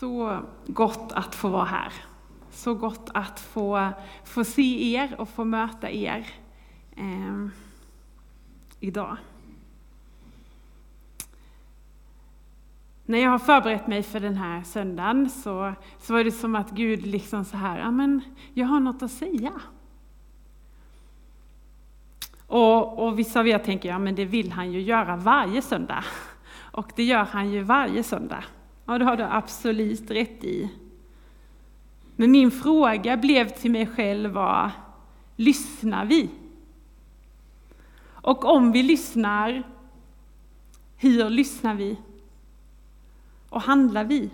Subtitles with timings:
[0.00, 1.92] Så gott att få vara här.
[2.50, 3.88] Så gott att få,
[4.24, 6.26] få se er och få möta er
[6.96, 7.46] eh,
[8.80, 9.16] idag.
[13.04, 16.70] När jag har förberett mig för den här söndagen så, så var det som att
[16.70, 18.20] Gud liksom så här, ja men
[18.54, 19.52] jag har något att säga.
[22.46, 26.04] Och, och vissa av er tänker, ja men det vill han ju göra varje söndag.
[26.72, 28.44] Och det gör han ju varje söndag.
[28.88, 30.70] Ja, det har du absolut rätt i.
[32.16, 34.70] Men min fråga blev till mig själv var,
[35.36, 36.30] lyssnar vi?
[38.06, 39.62] Och om vi lyssnar,
[40.96, 41.96] hur lyssnar vi?
[43.48, 44.30] Och handlar vi?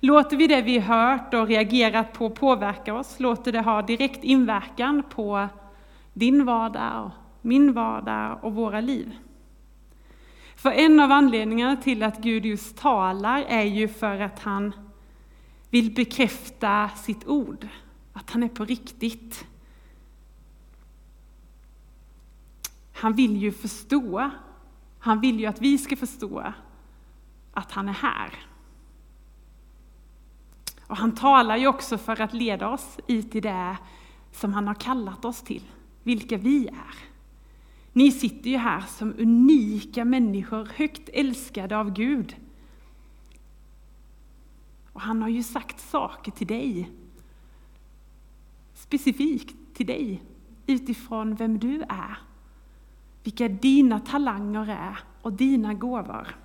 [0.00, 3.20] Låter vi det vi hört och reagerat på påverka oss?
[3.20, 5.48] Låter det ha direkt inverkan på
[6.12, 7.10] din vardag, och
[7.42, 9.16] min vardag och våra liv?
[10.58, 14.72] För en av anledningarna till att Gud just talar är ju för att han
[15.70, 17.68] vill bekräfta sitt ord,
[18.12, 19.46] att han är på riktigt.
[22.92, 24.30] Han vill ju förstå,
[24.98, 26.52] han vill ju att vi ska förstå
[27.52, 28.34] att han är här.
[30.86, 33.76] Och han talar ju också för att leda oss ut i det
[34.32, 35.64] som han har kallat oss till,
[36.02, 37.17] vilka vi är.
[37.98, 42.36] Ni sitter ju här som unika människor, högt älskade av Gud.
[44.92, 46.90] Och han har ju sagt saker till dig.
[48.74, 50.22] Specifikt till dig,
[50.66, 52.18] utifrån vem du är.
[53.22, 56.36] Vilka dina talanger är och dina gåvor.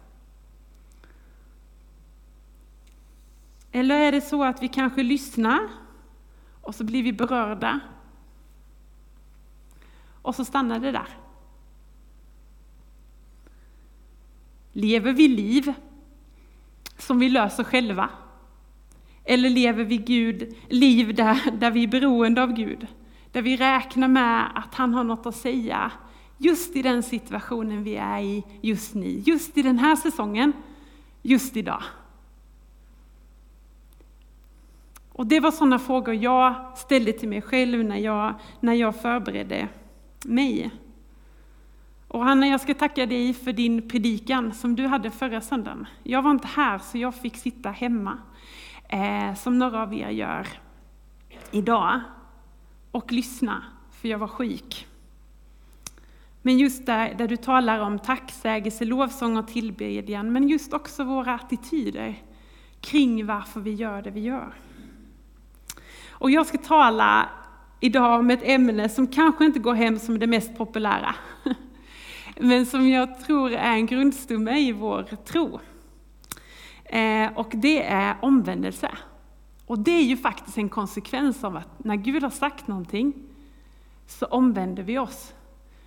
[3.71, 5.59] Eller är det så att vi kanske lyssnar
[6.61, 7.79] och så blir vi berörda
[10.21, 11.22] och så stannar det där.
[14.73, 15.73] Lever vi liv
[16.97, 18.09] som vi löser själva?
[19.23, 22.87] Eller lever vi Gud, liv där, där vi är beroende av Gud?
[23.31, 25.91] Där vi räknar med att han har något att säga
[26.37, 30.53] just i den situationen vi är i just nu, just i den här säsongen,
[31.21, 31.83] just idag.
[35.11, 39.67] Och det var sådana frågor jag ställde till mig själv när jag, när jag förberedde
[40.25, 40.71] mig.
[42.13, 45.87] Och Hanna, jag ska tacka dig för din predikan som du hade förra söndagen.
[46.03, 48.17] Jag var inte här så jag fick sitta hemma,
[48.89, 50.47] eh, som några av er gör
[51.51, 51.99] idag,
[52.91, 54.87] och lyssna, för jag var sjuk.
[56.41, 61.33] Men just där, där du talar om tacksägelse, lovsång och tillbedjan, men just också våra
[61.33, 62.23] attityder
[62.81, 64.53] kring varför vi gör det vi gör.
[66.09, 67.29] Och jag ska tala
[67.79, 71.15] idag om ett ämne som kanske inte går hem som det mest populära,
[72.39, 75.59] men som jag tror är en grundstomme i vår tro.
[76.85, 78.91] Eh, och det är omvändelse.
[79.65, 83.13] Och det är ju faktiskt en konsekvens av att när Gud har sagt någonting
[84.07, 85.33] så omvänder vi oss.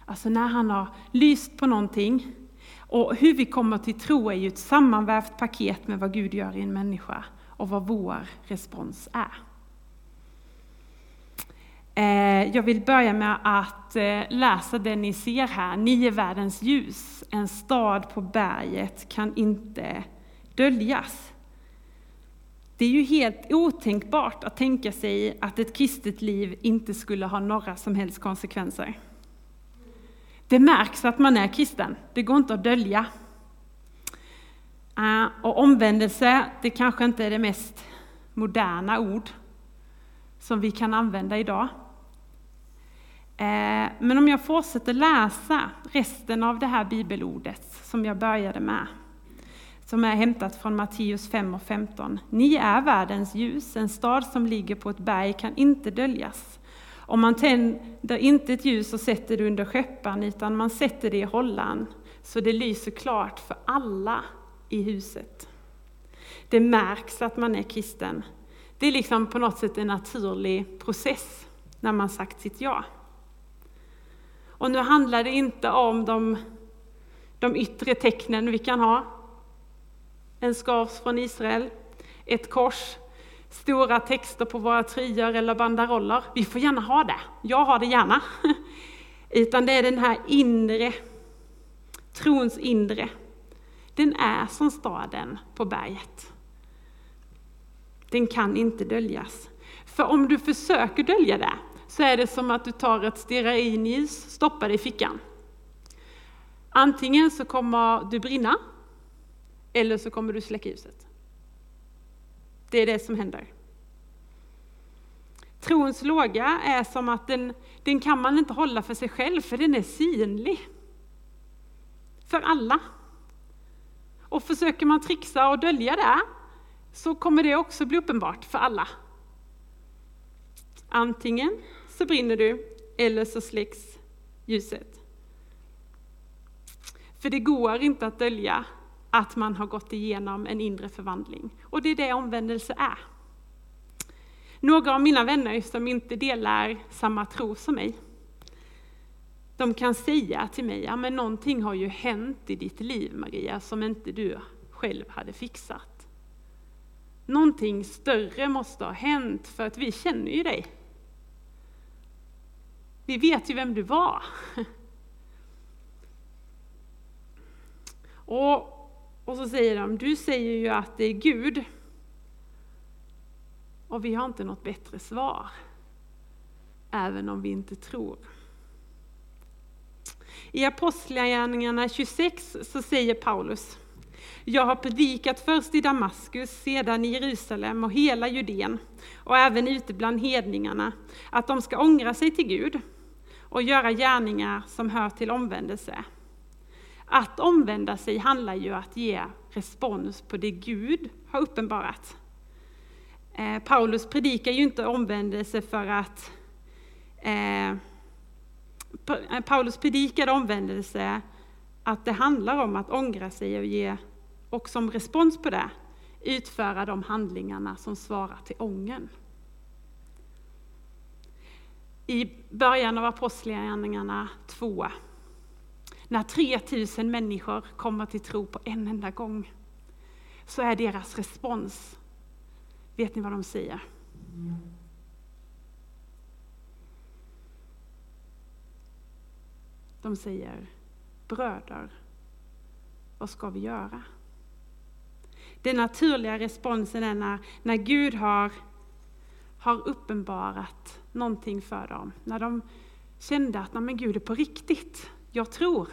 [0.05, 2.33] Alltså när han har lyst på någonting.
[2.79, 6.57] Och hur vi kommer till tro är ju ett sammanvävt paket med vad Gud gör
[6.57, 9.33] i en människa och vad vår respons är.
[11.99, 15.77] Eh, jag vill börja med att eh, läsa det ni ser här.
[15.77, 17.25] Ni är världens ljus.
[17.31, 20.05] En stad på berget kan inte
[20.55, 21.33] döljas.
[22.77, 27.41] Det är ju helt otänkbart att tänka sig att ett kristet liv inte skulle ha
[27.41, 28.99] några som helst konsekvenser.
[30.49, 33.07] Det märks att man är kristen, det går inte att dölja.
[34.99, 37.85] Eh, och omvändelse, det kanske inte är det mest
[38.35, 39.31] moderna ord
[40.39, 41.69] som vi kan använda idag.
[43.37, 48.87] Eh, men om jag fortsätter läsa resten av det här bibelordet som jag började med,
[49.85, 52.21] som är hämtat från Matteus 5 och 15.
[52.31, 56.59] Ni är världens ljus, en stad som ligger på ett berg kan inte döljas.
[56.97, 61.19] Om man tänder inte ett ljus och sätter det under skeppan, utan man sätter det
[61.19, 61.87] i hållan,
[62.23, 64.25] så det lyser klart för alla
[64.69, 65.49] i huset.
[66.49, 68.23] Det märks att man är kristen.
[68.79, 71.47] Det är liksom på något sätt en naturlig process
[71.81, 72.85] när man sagt sitt ja.
[74.59, 76.37] Och nu handlar det inte om de,
[77.39, 79.05] de yttre tecknen vi kan ha.
[80.41, 81.71] En skavs från Israel,
[82.25, 82.97] ett kors,
[83.51, 86.23] stora texter på våra tröjor eller banderoller.
[86.35, 88.23] Vi får gärna ha det, jag har det gärna.
[89.31, 90.93] Utan det är den här inre,
[92.13, 93.09] trons inre.
[93.95, 96.33] Den är som staden på berget.
[98.11, 99.49] Den kan inte döljas.
[99.87, 101.53] För om du försöker dölja det,
[101.89, 105.21] så är det som att du tar ett stearinljus, stoppar det i fickan.
[106.71, 108.59] Antingen så kommer du brinna,
[109.73, 111.07] eller så kommer du släcka ljuset.
[112.71, 113.53] det är det som händer.
[115.61, 119.57] Trons låga är som att den, den kan man inte hålla för sig själv, för
[119.57, 120.69] den är synlig.
[122.29, 122.79] För alla.
[124.23, 126.21] Och försöker man trixa och dölja det,
[126.93, 128.89] så kommer det också bli uppenbart för alla.
[130.89, 133.99] Antingen så brinner du, eller så släcks
[134.47, 135.01] ljuset.
[137.19, 138.65] För det går inte att dölja
[139.11, 141.51] att man har gått igenom en inre förvandling.
[141.63, 142.99] Och det är det omvändelse är.
[144.61, 147.97] Några av mina vänner som inte delar samma tro som mig,
[149.57, 153.61] de kan säga till mig, ja men någonting har ju hänt i ditt liv Maria,
[153.61, 154.39] som inte du
[154.71, 156.09] själv hade fixat.
[157.27, 160.67] Någonting större måste ha hänt, för att vi känner ju dig.
[163.07, 164.23] Vi vet ju vem du var.
[168.29, 168.91] Och,
[169.25, 171.65] och så säger de, du säger ju att det är Gud.
[173.89, 175.47] Och vi har inte något bättre svar.
[176.91, 178.19] Även om vi inte tror.
[180.53, 183.79] I Apostlagärningarna 26 så säger Paulus,
[184.45, 188.79] jag har predikat först i Damaskus, sedan i Jerusalem och hela Judeen
[189.17, 190.93] och även ute bland hedningarna,
[191.31, 192.81] att de ska ångra sig till Gud
[193.57, 196.05] och göra gärningar som hör till omvändelse.
[197.07, 202.17] Att omvända sig handlar ju om att ge respons på det Gud har uppenbarat.
[203.35, 206.31] Eh, Paulus predikar ju inte omvändelse för att
[207.17, 207.77] eh, eh,
[209.47, 211.21] Paulus predikade omvändelse
[211.83, 213.97] att det handlar om att ångra sig och ge,
[214.51, 215.71] och som respons på det,
[216.21, 219.09] utföra de handlingarna som svarar till ången.
[222.07, 224.87] I början av Apostlagärningarna 2
[226.09, 229.53] när 3000 människor kommer till tro på en enda gång,
[230.47, 231.99] så är deras respons,
[232.97, 233.85] vet ni vad de säger?
[240.03, 240.67] De säger,
[241.29, 241.91] bröder,
[243.19, 244.03] vad ska vi göra?
[245.63, 248.53] Den naturliga responsen är när, när Gud har,
[249.67, 252.13] har uppenbarat någonting för dem.
[252.25, 252.63] När de
[253.19, 255.89] kände att men Gud är på riktigt jag tror,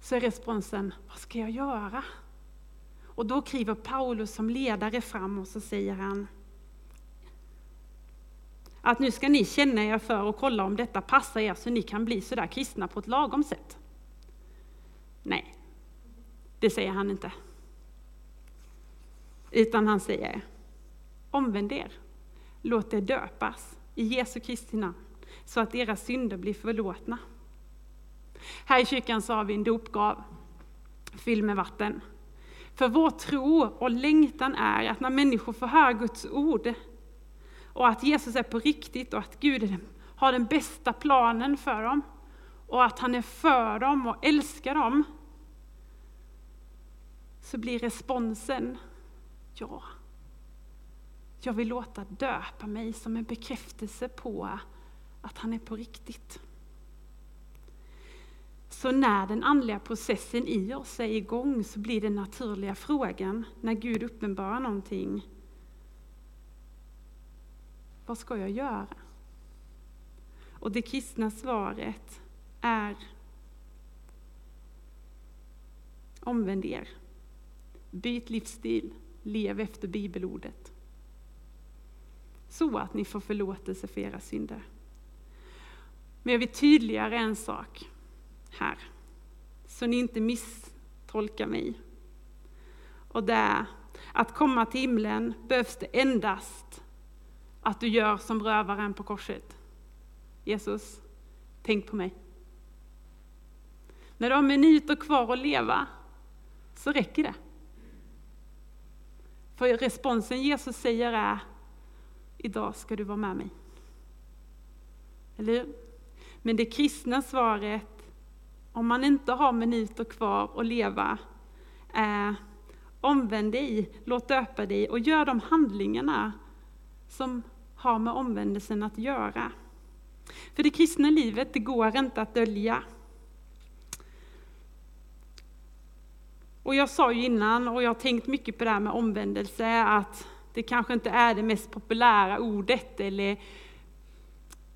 [0.00, 2.04] så är responsen, vad ska jag göra?
[3.04, 6.26] Och då kliver Paulus som ledare fram och så säger han,
[8.80, 11.82] att nu ska ni känna er för och kolla om detta passar er så ni
[11.82, 13.78] kan bli sådär kristna på ett lagom sätt.
[15.22, 15.56] Nej,
[16.58, 17.32] det säger han inte.
[19.50, 20.40] Utan han säger,
[21.30, 21.92] omvänd er,
[22.62, 24.94] låt er döpas i Jesu Kristi namn,
[25.44, 27.18] så att era synder blir förlåtna.
[28.66, 30.22] Här i kyrkan så har vi en dopgrav
[31.12, 32.00] fylld med vatten.
[32.74, 36.74] För vår tro och längtan är att när människor får höra Guds ord
[37.72, 39.76] och att Jesus är på riktigt och att Gud
[40.16, 42.02] har den bästa planen för dem
[42.66, 45.04] och att han är för dem och älskar dem,
[47.42, 48.78] så blir responsen
[49.54, 49.82] ja.
[51.40, 54.58] Jag vill låta döpa mig som en bekräftelse på
[55.22, 56.40] att han är på riktigt.
[58.68, 63.72] Så när den andliga processen i oss är igång så blir den naturliga frågan, när
[63.72, 65.28] Gud uppenbarar någonting,
[68.06, 68.86] vad ska jag göra?
[70.50, 72.20] Och det kristna svaret
[72.60, 72.96] är
[76.20, 76.88] Omvänd er.
[77.90, 78.94] Byt livsstil.
[79.22, 80.69] Lev efter bibelordet.
[82.50, 84.62] Så att ni får förlåtelse för era synder.
[86.22, 87.88] Men jag vill tydliggöra en sak
[88.50, 88.78] här.
[89.66, 91.74] Så ni inte misstolkar mig.
[93.08, 93.66] Och det är
[94.12, 96.82] att komma till himlen behövs det endast
[97.62, 99.56] att du gör som rövaren på korset.
[100.44, 101.00] Jesus,
[101.62, 102.14] tänk på mig.
[104.18, 105.86] När du har minuter kvar att leva
[106.74, 107.34] så räcker det.
[109.56, 111.38] För responsen Jesus säger är,
[112.44, 113.48] idag ska du vara med mig.
[115.36, 115.74] Eller hur?
[116.42, 118.00] Men det kristna svaret
[118.72, 121.18] om man inte har minuter kvar att leva,
[121.92, 122.34] är
[123.00, 126.32] omvänd dig, låt döpa dig och gör de handlingarna
[127.08, 127.42] som
[127.74, 129.52] har med omvändelsen att göra.
[130.54, 132.82] För det kristna livet, det går inte att dölja.
[136.62, 139.84] Och jag sa ju innan, och jag har tänkt mycket på det här med omvändelse,
[139.84, 143.40] att det kanske inte är det mest populära ordet eller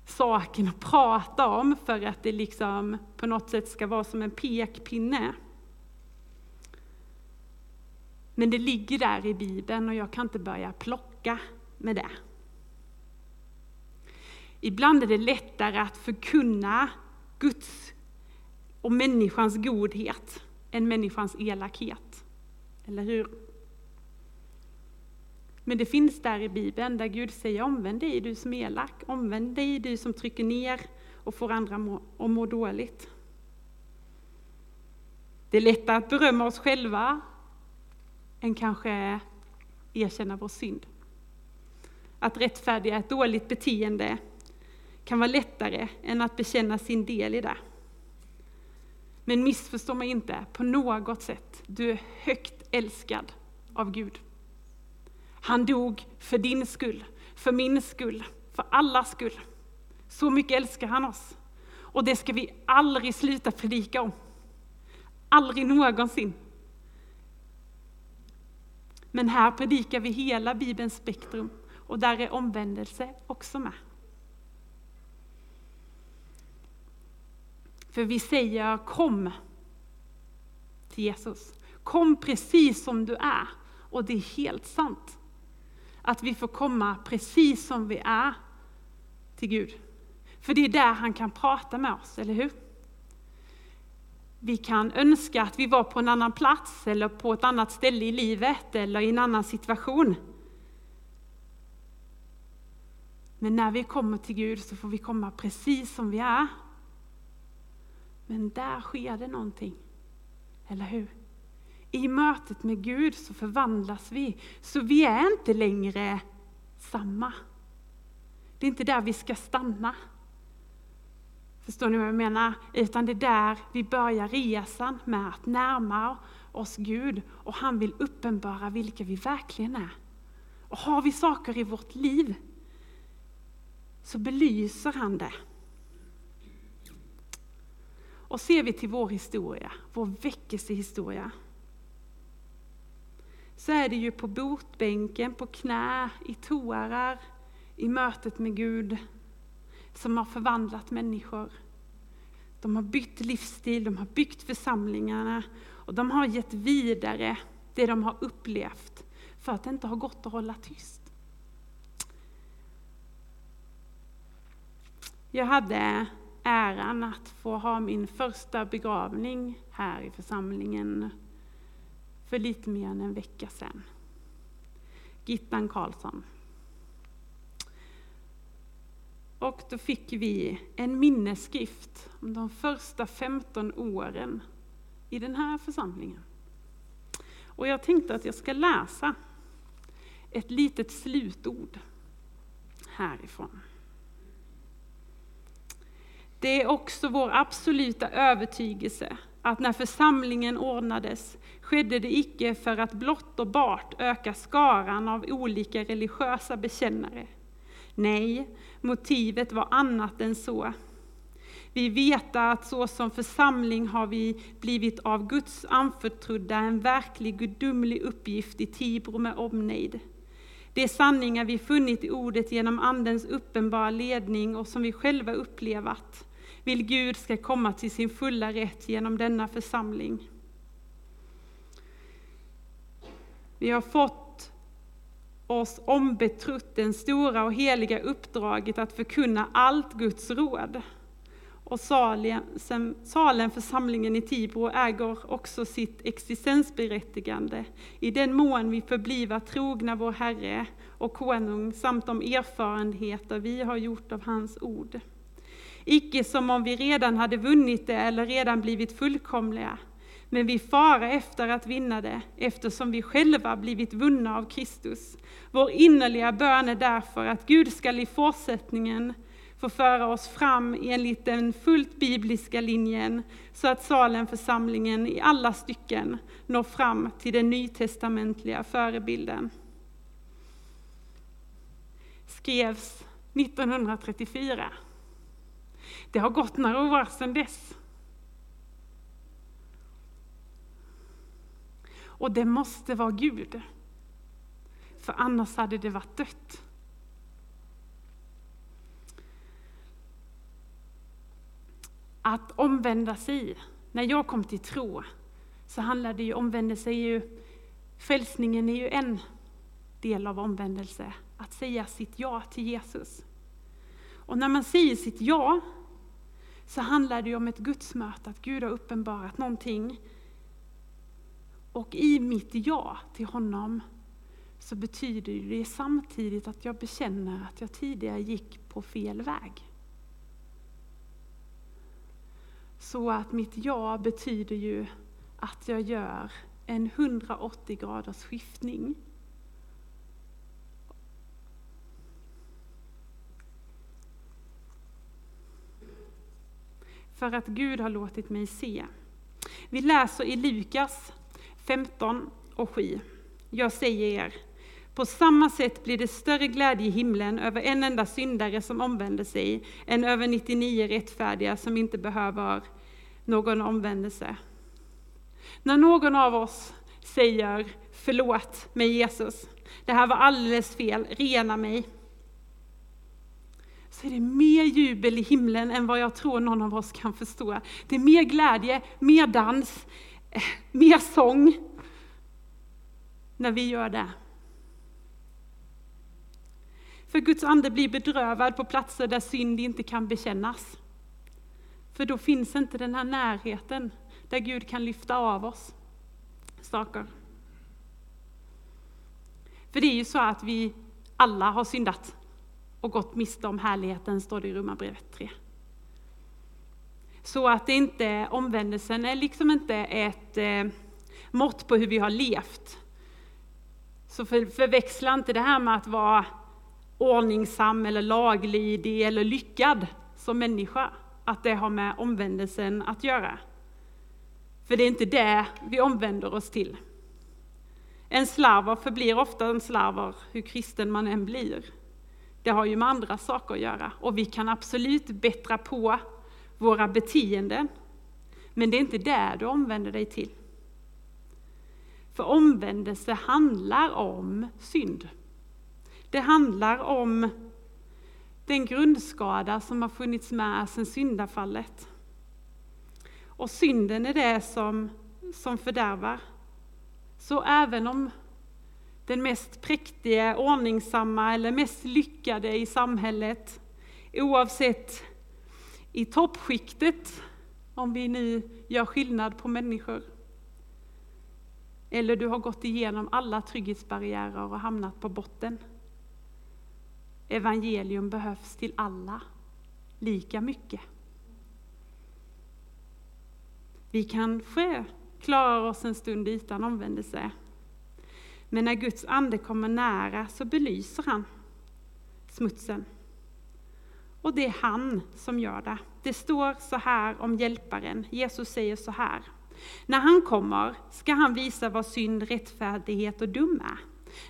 [0.05, 4.31] saken att prata om för att det liksom på något sätt ska vara som en
[4.31, 5.33] pekpinne.
[8.35, 11.39] Men det ligger där i Bibeln och jag kan inte börja plocka
[11.77, 12.09] med det.
[14.61, 16.89] Ibland är det lättare att förkunna
[17.39, 17.93] Guds
[18.81, 22.25] och människans godhet än människans elakhet.
[22.85, 23.44] Eller hur?
[25.67, 28.93] Men det finns där i Bibeln där Gud säger omvänd dig du som är elak,
[29.05, 30.81] omvänd dig du som trycker ner
[31.23, 33.09] och får andra att må dåligt.
[35.49, 37.21] Det är lättare att berömma oss själva
[38.39, 39.19] än kanske
[39.93, 40.85] erkänna vår synd.
[42.19, 44.17] Att rättfärdiga ett dåligt beteende
[45.05, 47.57] kan vara lättare än att bekänna sin del i det.
[49.25, 51.63] Men missförstå mig inte på något sätt.
[51.67, 53.31] Du är högt älskad
[53.73, 54.19] av Gud.
[55.45, 57.03] Han dog för din skull,
[57.35, 58.23] för min skull,
[58.53, 59.39] för allas skull.
[60.07, 61.37] Så mycket älskar han oss.
[61.77, 64.11] Och det ska vi aldrig sluta predika om.
[65.29, 66.33] Aldrig någonsin.
[69.11, 73.73] Men här predikar vi hela Bibelns spektrum och där är omvändelse också med.
[77.89, 79.29] För vi säger kom
[80.89, 81.53] till Jesus.
[81.83, 83.47] Kom precis som du är.
[83.89, 85.17] Och det är helt sant.
[86.07, 88.33] Att vi får komma precis som vi är
[89.35, 89.73] till Gud.
[90.41, 92.51] För det är där han kan prata med oss, eller hur?
[94.39, 98.05] Vi kan önska att vi var på en annan plats eller på ett annat ställe
[98.05, 100.15] i livet eller i en annan situation.
[103.39, 106.47] Men när vi kommer till Gud så får vi komma precis som vi är.
[108.27, 109.75] Men där sker det någonting,
[110.67, 111.07] eller hur?
[111.95, 116.19] I mötet med Gud så förvandlas vi, så vi är inte längre
[116.77, 117.33] samma.
[118.59, 119.95] Det är inte där vi ska stanna.
[121.65, 122.53] Förstår ni vad jag menar?
[122.73, 126.17] Utan det är där vi börjar resan med att närma
[126.51, 129.95] oss Gud och han vill uppenbara vilka vi verkligen är.
[130.69, 132.35] Och har vi saker i vårt liv
[134.03, 135.33] så belyser han det.
[138.27, 141.31] Och ser vi till vår historia, vår väckelsehistoria,
[143.57, 147.19] så är det ju på botbänken, på knä, i tårar,
[147.75, 148.97] i mötet med Gud,
[149.93, 151.49] som har förvandlat människor.
[152.61, 157.37] De har bytt livsstil, de har byggt församlingarna och de har gett vidare
[157.73, 159.03] det de har upplevt
[159.39, 161.01] för att det inte har gått att hålla tyst.
[165.31, 166.05] Jag hade
[166.43, 171.09] äran att få ha min första begravning här i församlingen
[172.29, 173.83] för lite mer än en vecka sedan.
[175.25, 176.23] Gittan Karlsson.
[179.39, 184.41] Och då fick vi en minnesskrift om de första 15 åren
[185.09, 186.23] i den här församlingen.
[187.45, 189.15] Och jag tänkte att jag ska läsa
[190.31, 191.79] ett litet slutord
[192.89, 193.59] härifrån.
[196.39, 202.93] Det är också vår absoluta övertygelse att när församlingen ordnades skedde det icke för att
[202.93, 207.27] blott och bart öka skaran av olika religiösa bekännare.
[207.95, 208.49] Nej,
[208.81, 210.73] motivet var annat än så.
[211.73, 218.01] Vi vet att så som församling har vi blivit av Guds anförtrodda en verklig gudomlig
[218.01, 219.99] uppgift i Tibro med omnejd.
[220.73, 226.27] De sanningar vi funnit i ordet genom Andens uppenbara ledning och som vi själva upplevat
[226.63, 230.29] vill Gud ska komma till sin fulla rätt genom denna församling.
[233.59, 234.51] Vi har fått
[235.47, 240.81] oss ombetrott det stora och heliga uppdraget att förkunna allt Guds råd.
[241.67, 247.65] Och Salem, församlingen i Tibro äger också sitt existensberättigande
[247.99, 250.65] i den mån vi förbliva trogna vår Herre
[250.97, 254.99] och Konung samt de erfarenheter vi har gjort av hans ord.
[255.85, 259.77] Icke som om vi redan hade vunnit det eller redan blivit fullkomliga,
[260.29, 265.17] men vi fara efter att vinna det, eftersom vi själva blivit vunna av Kristus.
[265.51, 269.13] Vår innerliga bön är därför att Gud skall i fortsättningen
[269.59, 276.17] få föra oss fram enligt den fullt bibliska linjen, så att Salemförsamlingen i alla stycken
[276.45, 279.49] når fram till den nytestamentliga förebilden.
[282.27, 283.03] Skrevs
[283.33, 284.71] 1934.
[286.11, 287.75] Det har gått några år sedan dess.
[292.17, 293.61] Och det måste vara Gud.
[294.99, 296.61] För annars hade det varit dött.
[302.21, 303.57] Att omvända sig.
[303.91, 305.03] När jag kom till tro
[305.67, 307.41] så handlade det ju omvändelse ju
[307.97, 309.19] Frälsningen är ju en
[310.01, 313.25] del av omvändelse, att säga sitt ja till Jesus.
[314.13, 315.59] Och när man säger sitt ja,
[316.67, 319.99] så handlar det om ett gudsmöte, att Gud har uppenbarat någonting.
[321.75, 323.81] Och i mitt ja till honom
[324.59, 329.51] så betyder det samtidigt att jag bekänner att jag tidigare gick på fel väg.
[332.79, 334.85] Så att mitt ja betyder ju
[335.39, 336.31] att jag gör
[336.65, 338.95] en 180 graders skiftning.
[347.15, 348.85] För att Gud har låtit mig se.
[349.69, 351.13] Vi läser i Lukas
[351.67, 352.99] 15 och 7.
[353.49, 354.33] Jag säger er,
[354.95, 359.23] på samma sätt blir det större glädje i himlen över en enda syndare som omvänder
[359.23, 362.61] sig, än över 99 rättfärdiga som inte behöver
[363.25, 364.35] någon omvändelse.
[365.63, 369.49] När någon av oss säger förlåt mig Jesus,
[369.85, 371.83] det här var alldeles fel, rena mig.
[373.89, 377.13] Så är det mer jubel i himlen än vad jag tror någon av oss kan
[377.13, 377.59] förstå.
[377.87, 379.85] Det är mer glädje, mer dans,
[380.71, 381.57] mer sång
[383.37, 384.11] när vi gör det.
[387.07, 390.77] För Guds ande blir bedrövad på platser där synd inte kan bekännas.
[391.93, 393.91] För då finns inte den här närheten
[394.29, 395.73] där Gud kan lyfta av oss
[396.61, 397.05] saker.
[399.71, 400.73] För det är ju så att vi
[401.17, 402.15] alla har syndat
[402.81, 405.29] och gått miste om härligheten, står det i Romarbrevet 3.
[407.25, 410.63] Så att det inte, omvändelsen är liksom inte ett eh,
[411.31, 412.77] mått på hur vi har levt.
[414.07, 416.25] Så för, förväxla inte det här med att vara
[416.97, 420.91] ordningsam eller laglydig eller lyckad som människa,
[421.25, 423.39] att det har med omvändelsen att göra.
[424.67, 426.77] För det är inte det vi omvänder oss till.
[428.09, 431.65] En slarver förblir ofta en slarver, hur kristen man än blir.
[432.43, 435.99] Det har ju med andra saker att göra och vi kan absolut bättra på
[436.57, 437.67] våra beteenden.
[438.53, 440.29] Men det är inte det du omvänder dig till.
[442.13, 445.09] För omvändelse handlar om synd.
[446.09, 447.29] Det handlar om
[448.45, 451.87] den grundskada som har funnits med sedan syndafallet.
[453.27, 454.89] Och synden är det som,
[455.33, 456.19] som fördärvar.
[457.17, 458.09] Så även om
[459.05, 463.59] den mest präktiga, ordningsamma eller mest lyckade i samhället,
[464.13, 465.03] oavsett
[465.95, 467.21] i toppskiktet,
[467.75, 470.03] om vi nu gör skillnad på människor,
[471.89, 475.57] eller du har gått igenom alla trygghetsbarriärer och hamnat på botten.
[477.29, 479.21] Evangelium behövs till alla,
[479.99, 480.81] lika mycket.
[483.91, 484.85] Vi kanske
[485.19, 487.31] klarar oss en stund utan omvändelse.
[488.49, 491.25] Men när Guds ande kommer nära så belyser han
[492.27, 492.85] smutsen.
[494.25, 495.77] Och det är han som gör det.
[496.03, 498.05] Det står så här om hjälparen.
[498.09, 499.21] Jesus säger så här.
[499.85, 503.79] När han kommer ska han visa vad synd, rättfärdighet och dum är.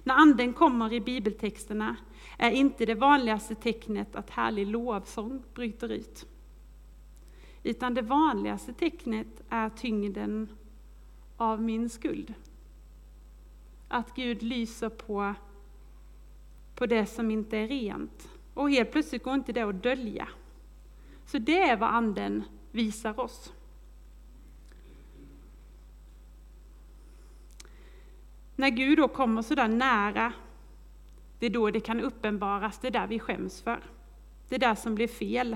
[0.04, 1.96] När anden kommer i bibeltexterna
[2.38, 6.26] är inte det vanligaste tecknet att härlig lovsång bryter ut.
[7.64, 10.50] Utan det vanligaste tecknet är tyngden
[11.38, 12.34] av min skuld.
[13.88, 15.34] Att Gud lyser på,
[16.76, 18.35] på det som inte är rent.
[18.56, 20.28] Och helt plötsligt går inte det att dölja.
[21.26, 23.54] Så det är vad Anden visar oss.
[28.56, 30.34] När Gud då kommer så där nära,
[31.40, 33.80] det är då det kan uppenbaras, det är där vi skäms för.
[34.50, 35.56] Det är där som blir fel.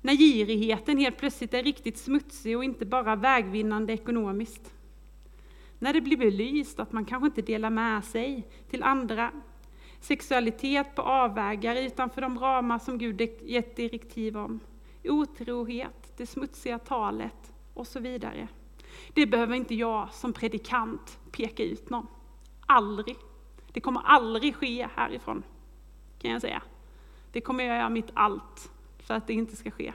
[0.00, 4.74] När girigheten helt plötsligt är riktigt smutsig och inte bara vägvinnande ekonomiskt.
[5.78, 9.30] När det blir belyst att man kanske inte delar med sig till andra.
[10.04, 14.60] Sexualitet på avvägar utanför de ramar som Gud gett direktiv om.
[15.04, 18.48] Otrohet, det smutsiga talet och så vidare.
[19.14, 22.06] Det behöver inte jag som predikant peka ut någon.
[22.66, 23.16] Aldrig.
[23.72, 25.42] Det kommer aldrig ske härifrån,
[26.18, 26.62] kan jag säga.
[27.32, 29.92] Det kommer jag göra mitt allt för att det inte ska ske.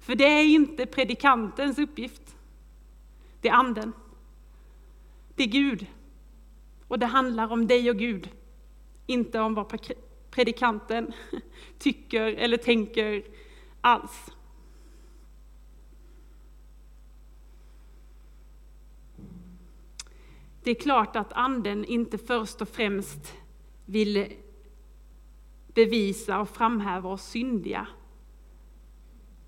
[0.00, 2.36] För det är inte predikantens uppgift.
[3.40, 3.92] Det är anden.
[5.34, 5.86] Det är Gud.
[6.88, 8.30] Och det handlar om dig och Gud.
[9.10, 9.80] Inte om vad
[10.30, 11.12] predikanten
[11.78, 13.24] tycker eller tänker
[13.80, 14.30] alls.
[20.62, 23.34] Det är klart att anden inte först och främst
[23.84, 24.32] vill
[25.74, 27.86] bevisa och framhäva oss syndiga.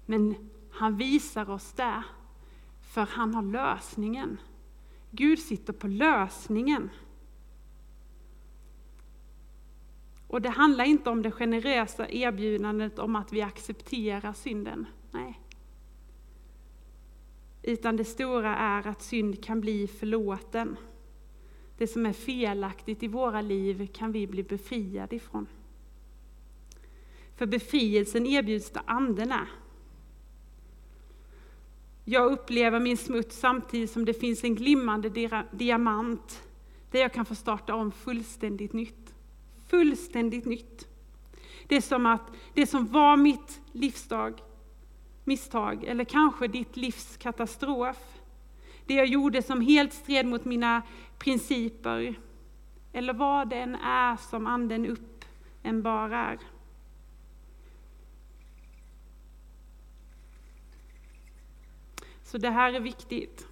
[0.07, 2.03] Men han visar oss det,
[2.95, 4.41] för han har lösningen.
[5.11, 6.91] Gud sitter på lösningen.
[10.33, 14.87] Och det handlar inte om det generösa erbjudandet om att vi accepterar synden.
[15.11, 15.41] Nej.
[17.63, 20.77] Utan det stora är att synd kan bli förlåten.
[21.79, 25.47] Det som är felaktigt i våra liv kan vi bli befriade ifrån.
[27.37, 29.49] För befrielsen erbjuds där anden är.
[32.05, 35.09] Jag upplever min smuts samtidigt som det finns en glimmande
[35.51, 36.43] diamant
[36.91, 39.02] där jag kan få starta om fullständigt nytt.
[39.73, 40.89] Fullständigt nytt.
[41.67, 44.43] Det är som att det som var mitt livsdag,
[45.25, 48.21] misstag, eller kanske ditt livs katastrof,
[48.87, 50.83] det jag gjorde som helt stred mot mina
[51.19, 52.15] principer,
[52.93, 56.39] eller vad det än är som anden uppenbarar.
[62.23, 63.47] Så det här är viktigt.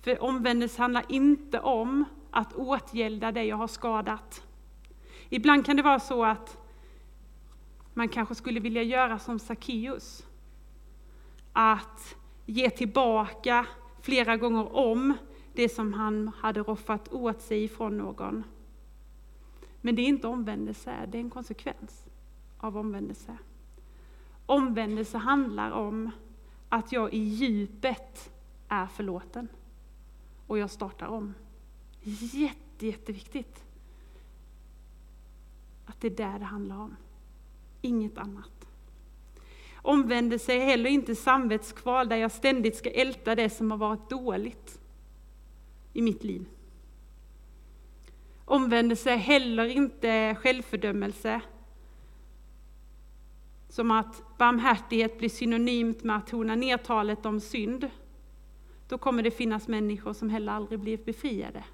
[0.00, 4.44] För omvändelse handlar inte om att åtgälda det jag har skadat.
[5.30, 6.58] Ibland kan det vara så att
[7.94, 10.26] man kanske skulle vilja göra som Sackeus.
[11.52, 12.16] Att
[12.46, 13.66] ge tillbaka
[14.02, 15.14] flera gånger om
[15.52, 18.44] det som han hade roffat åt sig ifrån någon.
[19.80, 22.04] Men det är inte omvändelse, det är en konsekvens
[22.58, 23.36] av omvändelse.
[24.46, 26.10] Omvändelse handlar om
[26.68, 28.32] att jag i djupet
[28.68, 29.48] är förlåten.
[30.46, 31.34] Och jag startar om.
[32.02, 33.64] Jätte, jätteviktigt.
[36.00, 36.96] Det är där det handlar om.
[37.80, 38.68] Inget annat.
[39.82, 44.80] Omvändelse är heller inte samvetskval där jag ständigt ska älta det som har varit dåligt
[45.92, 46.48] i mitt liv.
[48.44, 51.40] Omvändelse är heller inte självfördömelse
[53.68, 57.90] som att barmhärtighet blir synonymt med att tona ner talet om synd,
[58.88, 61.64] då kommer det finnas människor som heller aldrig blir befriade.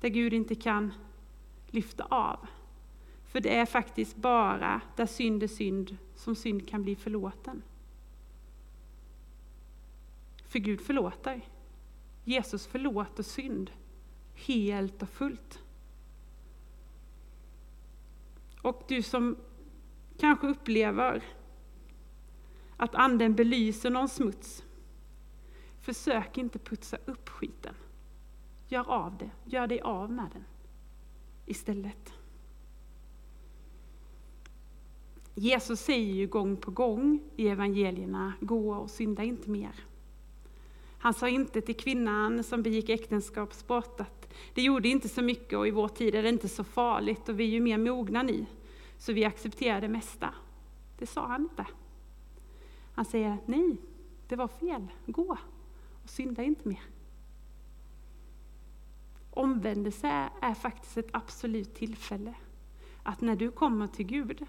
[0.00, 0.92] Där Gud inte kan
[1.66, 2.38] lyfta av.
[3.36, 7.62] För det är faktiskt bara där synd är synd som synd kan bli förlåten.
[10.48, 11.40] För Gud förlåter.
[12.24, 13.70] Jesus förlåter synd
[14.34, 15.62] helt och fullt.
[18.62, 19.36] Och du som
[20.18, 21.22] kanske upplever
[22.76, 24.64] att anden belyser någon smuts.
[25.80, 27.74] Försök inte putsa upp skiten.
[28.68, 30.44] Gör av det, gör dig av med den
[31.46, 32.12] istället.
[35.38, 39.74] Jesus säger ju gång på gång i evangelierna, gå och synda inte mer.
[40.98, 45.68] Han sa inte till kvinnan som begick äktenskapsbrott att det gjorde inte så mycket och
[45.68, 48.46] i vår tid är det inte så farligt och vi är ju mer mogna ni.
[48.98, 50.34] Så vi accepterar det mesta.
[50.98, 51.66] Det sa han inte.
[52.94, 53.76] Han säger, nej,
[54.28, 55.36] det var fel, gå
[56.02, 56.82] och synda inte mer.
[59.30, 62.34] Omvändelse är faktiskt ett absolut tillfälle.
[63.02, 64.46] Att när du kommer till Gud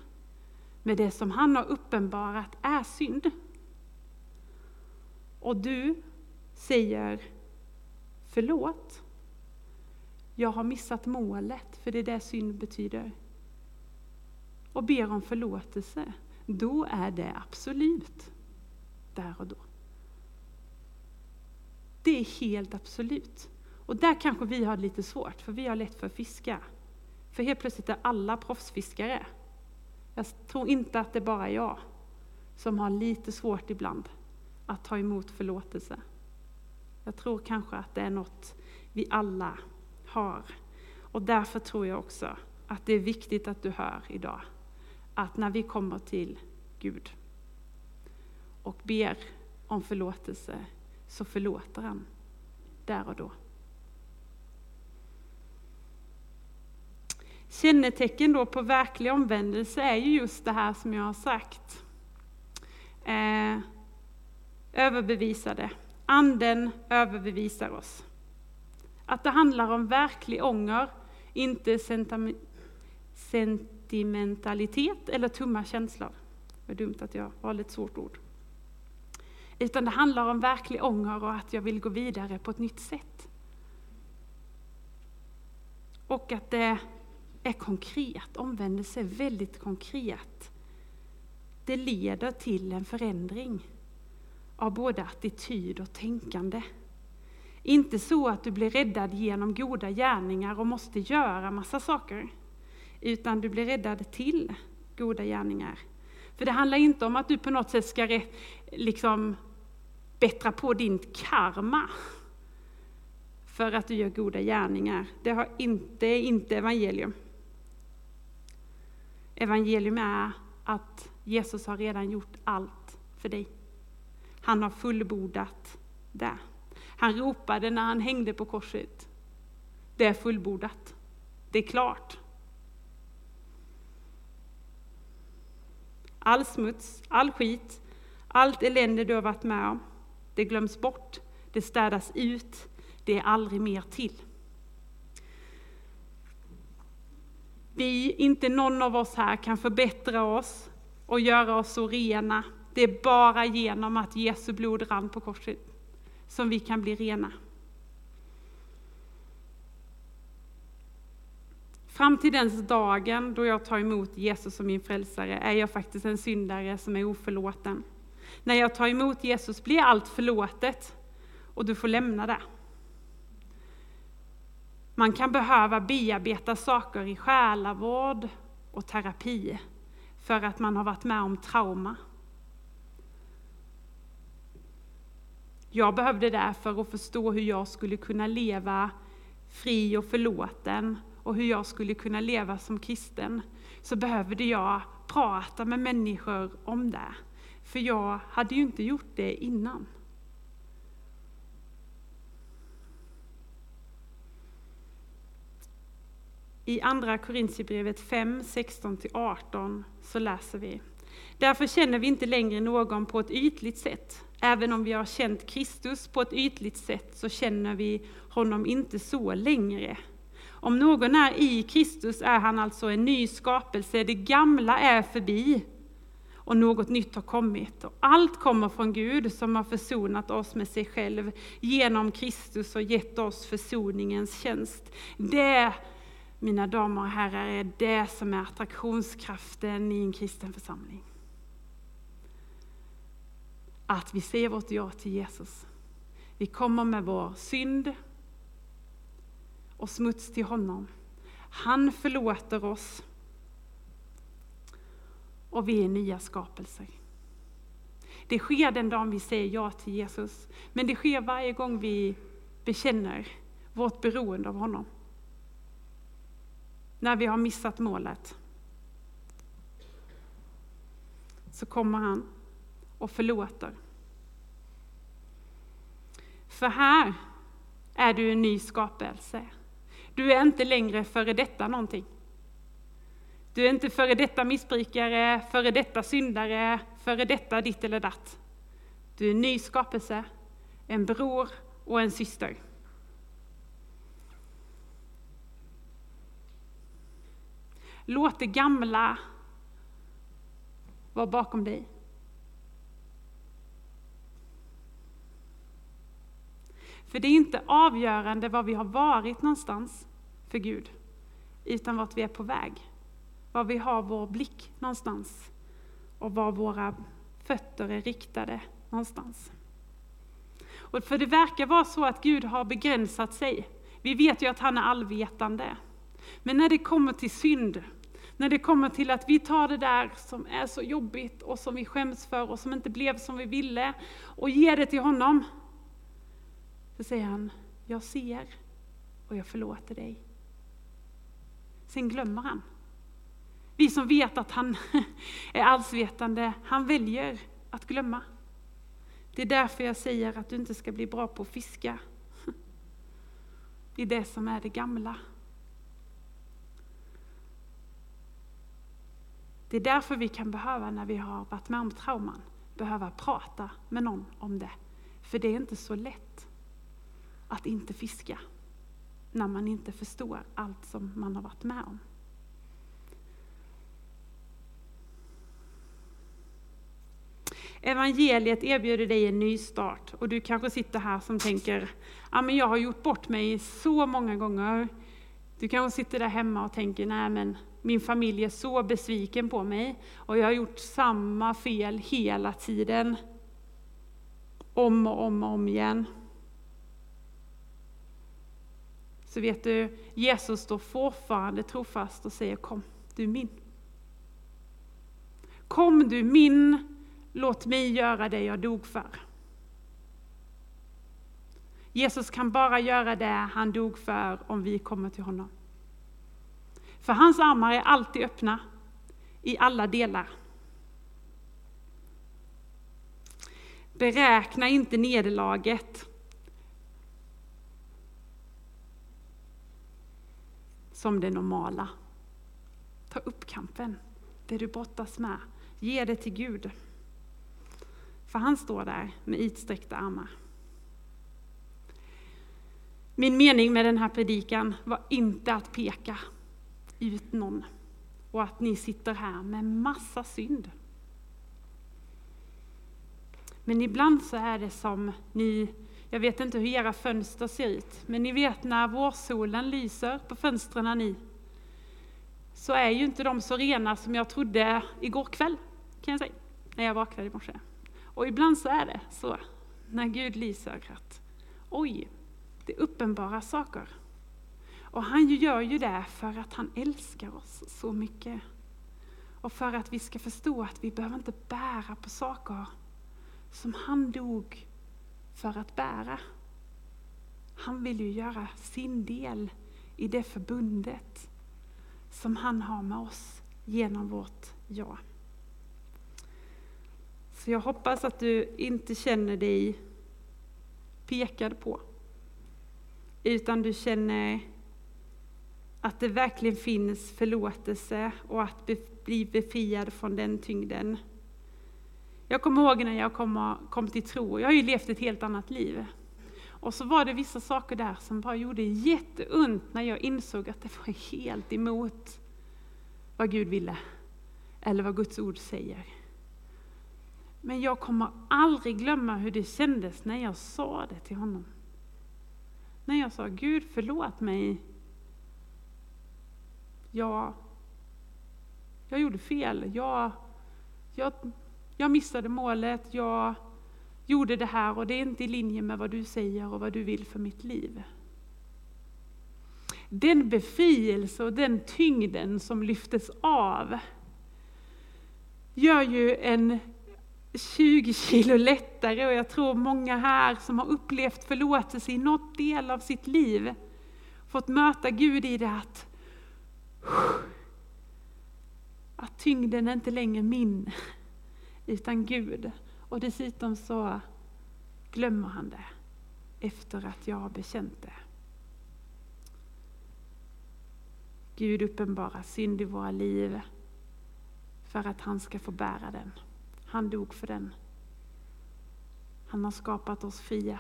[0.88, 3.32] med det som han har uppenbarat är synd,
[5.40, 6.04] och du
[6.54, 7.22] säger
[8.28, 9.04] förlåt,
[10.36, 13.12] jag har missat målet, för det är det synd betyder
[14.74, 16.14] och ber om förlåtelse,
[16.46, 18.32] då är det absolut
[19.14, 19.56] där och då.
[22.04, 23.50] Det är helt absolut.
[23.86, 26.60] Och där kanske vi har lite svårt, för vi har lätt för att fiska.
[27.32, 29.26] För helt plötsligt är alla proffsfiskare.
[30.18, 31.78] Jag tror inte att det bara är jag
[32.56, 34.10] som har lite svårt ibland
[34.66, 36.00] att ta emot förlåtelse.
[37.04, 38.56] Jag tror kanske att det är något
[38.94, 39.58] vi alla
[40.06, 40.44] har.
[41.02, 44.42] Och därför tror jag också att det är viktigt att du hör idag
[45.14, 46.40] att när vi kommer till
[46.80, 47.14] Gud
[48.64, 49.18] och ber
[49.68, 50.66] om förlåtelse
[51.08, 52.06] så förlåter han
[52.86, 53.32] där och då.
[57.50, 61.84] Kännetecken då på verklig omvändelse är ju just det här som jag har sagt.
[63.06, 63.60] Eh,
[64.74, 65.70] överbevisade.
[66.06, 68.04] Anden överbevisar oss.
[69.06, 70.90] Att det handlar om verklig ånger,
[71.34, 71.80] inte
[73.14, 76.12] sentimentalitet eller tumma känslor.
[76.48, 78.18] Det var dumt att jag valde ett svårt ord.
[79.60, 82.80] Utan det handlar om verklig ånger och att jag vill gå vidare på ett nytt
[82.80, 83.28] sätt.
[86.08, 86.78] Och att det
[87.48, 90.52] är konkret, omvändelse är väldigt konkret.
[91.66, 93.60] Det leder till en förändring
[94.56, 96.62] av både attityd och tänkande.
[97.64, 102.28] Inte så att du blir räddad genom goda gärningar och måste göra massa saker
[103.02, 104.54] utan du blir räddad till
[104.98, 105.80] goda gärningar.
[106.38, 108.22] För det handlar inte om att du på något sätt ska
[108.72, 109.36] liksom
[110.20, 111.90] bättra på din karma
[113.46, 115.06] för att du gör goda gärningar.
[115.24, 117.14] Det har inte, inte evangelium
[119.38, 120.32] evangelium är
[120.64, 123.48] att Jesus har redan gjort allt för dig.
[124.42, 125.78] Han har fullbordat
[126.12, 126.38] det.
[126.98, 129.10] Han ropade när han hängde på korset.
[129.96, 130.96] Det är fullbordat.
[131.52, 132.18] Det är klart.
[136.20, 137.82] All smuts, all skit,
[138.28, 139.80] allt elände du har varit med om,
[140.36, 141.20] det glöms bort,
[141.52, 142.70] det städas ut,
[143.04, 144.22] det är aldrig mer till.
[147.78, 150.70] Vi, inte någon av oss här kan förbättra oss
[151.06, 152.44] och göra oss så rena.
[152.74, 155.58] Det är bara genom att Jesu blod rann på korset
[156.28, 157.32] som vi kan bli rena.
[161.88, 166.06] Fram till den dagen då jag tar emot Jesus som min frälsare är jag faktiskt
[166.06, 167.84] en syndare som är oförlåten.
[168.44, 170.96] När jag tar emot Jesus blir allt förlåtet
[171.54, 172.42] och du får lämna det.
[175.00, 178.28] Man kan behöva bearbeta saker i själavård
[178.72, 179.60] och terapi
[180.20, 181.96] för att man har varit med om trauma.
[185.70, 188.90] Jag behövde det för att förstå hur jag skulle kunna leva
[189.50, 193.42] fri och förlåten och hur jag skulle kunna leva som kristen,
[193.82, 197.16] så behövde jag prata med människor om det.
[197.64, 199.86] För jag hade ju inte gjort det innan.
[206.70, 210.82] I Andra Korintierbrevet 5, 16-18 så läser vi
[211.38, 214.22] Därför känner vi inte längre någon på ett ytligt sätt.
[214.42, 219.00] Även om vi har känt Kristus på ett ytligt sätt så känner vi honom inte
[219.00, 219.98] så längre.
[220.48, 225.66] Om någon är i Kristus är han alltså en ny skapelse, det gamla är förbi
[226.36, 227.84] och något nytt har kommit.
[227.84, 232.82] Och allt kommer från Gud som har försonat oss med sig själv genom Kristus och
[232.82, 234.92] gett oss försoningens tjänst.
[235.18, 235.74] Det,
[236.40, 241.04] mina damer och herrar, är det som är attraktionskraften i en kristen församling.
[243.86, 245.66] Att vi säger vårt ja till Jesus.
[246.38, 247.94] Vi kommer med vår synd,
[249.78, 250.88] och smuts till honom.
[251.50, 253.04] Han förlåter oss
[255.50, 256.88] och vi är nya skapelser.
[258.28, 262.16] Det sker den dagen vi säger ja till Jesus, men det sker varje gång vi
[262.66, 263.28] bekänner
[263.74, 264.86] vårt beroende av honom.
[267.00, 268.36] När vi har missat målet
[271.52, 272.30] så kommer han
[272.98, 273.72] och förlåter.
[276.48, 277.14] För här
[277.96, 279.46] är du en ny skapelse.
[280.16, 282.06] Du är inte längre före detta någonting.
[283.54, 288.40] Du är inte före detta missbrukare, före detta syndare, före detta ditt eller datt.
[289.18, 290.24] Du är en ny skapelse,
[290.88, 291.50] en bror
[291.86, 292.56] och en syster.
[298.10, 299.18] Låt det gamla
[301.14, 301.88] vara bakom dig.
[307.08, 310.08] För det är inte avgörande var vi har varit någonstans
[310.50, 310.92] för Gud,
[311.66, 312.74] utan vart vi är på väg.
[313.52, 315.52] Var vi har vår blick någonstans
[316.20, 316.96] och var våra
[317.44, 319.52] fötter är riktade någonstans.
[320.76, 323.68] Och för det verkar vara så att Gud har begränsat sig.
[324.02, 325.78] Vi vet ju att han är allvetande.
[326.44, 327.84] Men när det kommer till synd,
[328.38, 331.76] när det kommer till att vi tar det där som är så jobbigt och som
[331.76, 335.44] vi skäms för och som inte blev som vi ville och ger det till honom,
[336.98, 337.52] så säger han,
[337.86, 338.48] jag ser
[339.28, 340.20] och jag förlåter dig.
[341.88, 342.62] Sen glömmer han.
[343.76, 344.78] Vi som vet att han
[345.54, 348.22] är allsvetande, han väljer att glömma.
[349.36, 352.00] Det är därför jag säger att du inte ska bli bra på att fiska
[353.96, 355.16] i det som är det gamla.
[359.70, 362.42] Det är därför vi kan behöva, när vi har varit med om trauman,
[362.76, 364.72] behöva prata med någon om det.
[365.22, 366.48] För det är inte så lätt
[367.48, 368.40] att inte fiska
[369.32, 372.00] när man inte förstår allt som man har varit med om.
[377.82, 381.90] Evangeliet erbjuder dig en ny start och du kanske sitter här som tänker,
[382.32, 384.88] ja men jag har gjort bort mig så många gånger.
[385.60, 389.64] Du kanske sitter där hemma och tänker, nej men min familj är så besviken på
[389.64, 393.16] mig och jag har gjort samma fel hela tiden.
[394.74, 396.06] Om och om och om igen
[399.38, 402.84] så vet du, Jesus står fortfarande trofast och säger kom,
[403.16, 403.50] du är min.
[405.68, 406.88] Kom du min,
[407.34, 409.22] låt mig göra det jag dog för.
[411.94, 415.50] Jesus kan bara göra det han dog för om vi kommer till honom.
[417.08, 418.60] För hans armar är alltid öppna.
[419.42, 420.30] i alla delar.
[423.94, 426.10] Beräkna inte nederlaget
[430.92, 431.90] som det normala.
[433.10, 433.96] Ta upp kampen,
[434.48, 435.38] det du brottas med.
[435.80, 436.72] Ge det till Gud.
[438.28, 440.30] För han står där med utsträckta armar.
[443.16, 446.18] Min mening med den här predikan var inte att peka
[447.00, 447.66] ut någon
[448.32, 450.72] och att ni sitter här med massa synd.
[453.64, 455.74] Men ibland så är det som ni,
[456.10, 460.36] jag vet inte hur era fönster ser ut, men ni vet när vårsolen lyser på
[460.36, 461.16] fönstren ni,
[462.54, 465.58] så är ju inte de så rena som jag trodde igår kväll,
[466.02, 466.34] kan jag säga,
[466.76, 467.60] när jag vaknade i morse.
[468.04, 469.38] Och ibland så är det så,
[469.90, 471.22] när Gud lyser, att
[471.70, 472.08] oj,
[472.66, 473.90] det är uppenbara saker.
[474.98, 478.42] Och han gör ju det för att han älskar oss så mycket.
[479.42, 482.66] Och för att vi ska förstå att vi behöver inte bära på saker
[483.52, 484.68] som han dog
[485.34, 486.20] för att bära.
[487.56, 489.52] Han vill ju göra sin del
[489.98, 491.30] i det förbundet
[492.12, 494.98] som han har med oss genom vårt ja.
[497.34, 499.80] Så jag hoppas att du inte känner dig
[501.08, 501.82] pekad på,
[503.24, 504.57] utan du känner
[505.82, 508.70] att det verkligen finns förlåtelse och att
[509.06, 510.98] bli befriad från den tyngden.
[512.28, 515.24] Jag kommer ihåg när jag kom, kom till tro, jag har ju levt ett helt
[515.24, 515.86] annat liv.
[516.60, 520.62] Och så var det vissa saker där som bara gjorde jätteont när jag insåg att
[520.62, 522.20] det var helt emot
[523.18, 523.78] vad Gud ville,
[524.62, 525.86] eller vad Guds ord säger.
[527.42, 531.46] Men jag kommer aldrig glömma hur det kändes när jag sa det till honom.
[532.86, 534.62] När jag sa, Gud förlåt mig.
[536.92, 537.34] Jag,
[538.88, 539.72] jag gjorde fel.
[539.74, 540.12] Jag,
[540.96, 541.14] jag,
[541.78, 542.94] jag missade målet.
[542.94, 543.36] Jag
[544.06, 546.74] gjorde det här och det är inte i linje med vad du säger och vad
[546.74, 547.84] du vill för mitt liv.
[549.90, 553.78] Den befrielse och den tyngden som lyftes av
[555.54, 556.60] gör ju en
[557.34, 562.72] 20 kilo lättare och jag tror många här som har upplevt förlåtelse i något del
[562.72, 563.54] av sitt liv,
[564.30, 565.87] fått möta Gud i det att,
[568.96, 570.72] att tyngden är inte längre min,
[571.66, 572.52] utan Gud.
[572.90, 574.00] Och dessutom så
[574.92, 575.66] glömmer han det
[576.48, 577.94] efter att jag har bekänt det.
[581.36, 583.42] Gud uppenbarar synd i våra liv
[584.64, 586.12] för att han ska få bära den.
[586.66, 587.54] Han dog för den.
[589.28, 590.60] Han har skapat oss fria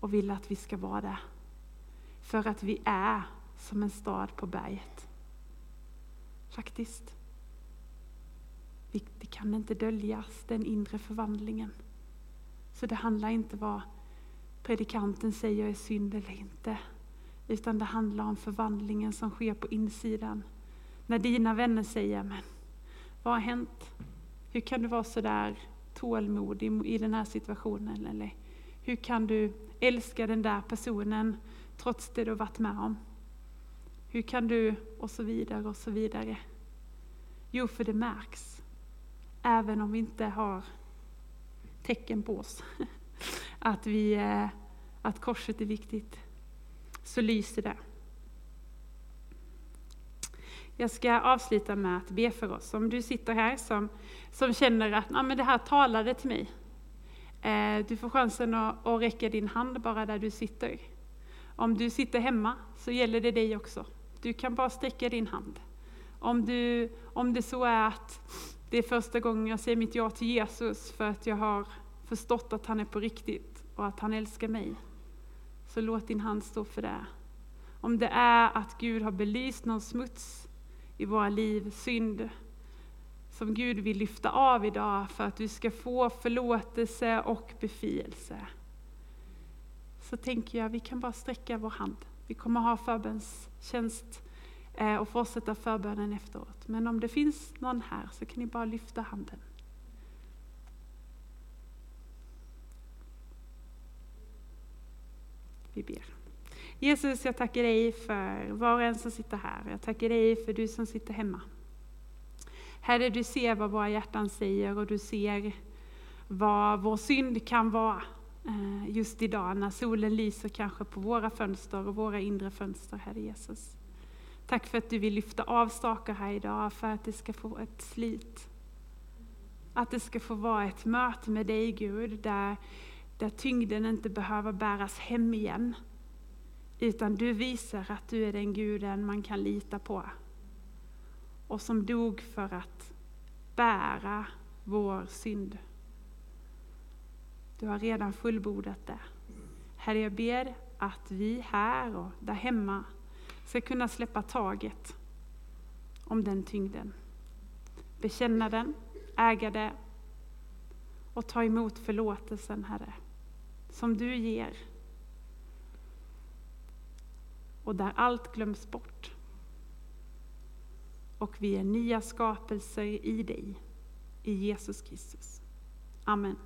[0.00, 1.18] och vill att vi ska vara det.
[2.20, 3.22] För att vi är
[3.58, 5.08] som en stad på berget.
[6.48, 7.12] Faktiskt.
[8.92, 11.70] Det kan inte döljas, den inre förvandlingen.
[12.72, 13.80] Så det handlar inte om vad
[14.62, 16.78] predikanten säger är synd eller inte.
[17.48, 20.42] Utan det handlar om förvandlingen som sker på insidan.
[21.06, 22.42] När dina vänner säger, men
[23.22, 23.90] vad har hänt?
[24.52, 25.58] Hur kan du vara så där
[25.94, 28.06] tålmodig i den här situationen?
[28.06, 28.34] Eller
[28.82, 31.36] hur kan du älska den där personen
[31.76, 32.96] trots det du har varit med om?
[34.16, 34.74] Hur kan du?
[34.98, 36.36] Och så vidare och så vidare.
[37.50, 38.62] Jo, för det märks.
[39.42, 40.62] Även om vi inte har
[41.82, 42.64] tecken på oss.
[43.58, 44.48] Att, vi, eh,
[45.02, 46.18] att korset är viktigt.
[47.04, 47.76] Så lyser det.
[50.76, 52.74] Jag ska avsluta med att be för oss.
[52.74, 53.88] Om du sitter här som,
[54.32, 56.50] som känner att ah, men det här talade till mig.
[57.42, 60.78] Eh, du får chansen att, att räcka din hand bara där du sitter.
[61.56, 63.84] Om du sitter hemma så gäller det dig också.
[64.22, 65.60] Du kan bara sträcka din hand.
[66.18, 68.20] Om, du, om det så är att
[68.70, 71.66] det är första gången jag säger mitt ja till Jesus för att jag har
[72.04, 74.74] förstått att han är på riktigt och att han älskar mig.
[75.68, 77.06] Så låt din hand stå för det.
[77.80, 80.48] Om det är att Gud har belyst någon smuts
[80.98, 82.28] i våra liv, synd,
[83.30, 88.46] som Gud vill lyfta av idag för att du ska få förlåtelse och befrielse.
[90.00, 91.96] Så tänker jag, vi kan bara sträcka vår hand.
[92.26, 94.22] Vi kommer ha förbönstjänst
[94.74, 96.68] eh, och fortsätta förbönen efteråt.
[96.68, 99.38] Men om det finns någon här så kan ni bara lyfta handen.
[105.72, 106.04] Vi ber.
[106.78, 109.70] Jesus, jag tackar dig för var och en som sitter här.
[109.70, 111.40] Jag tackar dig för du som sitter hemma.
[112.80, 115.52] Herre, du ser vad våra hjärtan säger och du ser
[116.28, 118.02] vad vår synd kan vara
[118.46, 123.20] Eh, just idag när solen lyser kanske på våra fönster och våra inre fönster, Herre
[123.20, 123.76] Jesus.
[124.46, 127.58] Tack för att du vill lyfta av saker här idag för att det ska få
[127.58, 128.48] ett slut.
[129.74, 132.56] Att det ska få vara ett möte med dig Gud, där,
[133.18, 135.74] där tyngden inte behöver bäras hem igen.
[136.78, 140.02] Utan du visar att du är den guden man kan lita på.
[141.48, 142.92] Och som dog för att
[143.56, 144.26] bära
[144.64, 145.58] vår synd.
[147.58, 148.98] Du har redan fullbordat det.
[149.76, 152.84] Herre, jag ber att vi här och där hemma
[153.46, 154.96] ska kunna släppa taget
[156.04, 156.92] om den tyngden.
[158.00, 158.74] Bekänna den,
[159.16, 159.72] äga det
[161.14, 162.92] och ta emot förlåtelsen, Herre,
[163.70, 164.56] som du ger.
[167.64, 169.10] Och där allt glöms bort.
[171.18, 173.54] Och vi är nya skapelser i dig,
[174.22, 175.40] i Jesus Kristus.
[176.04, 176.36] Amen.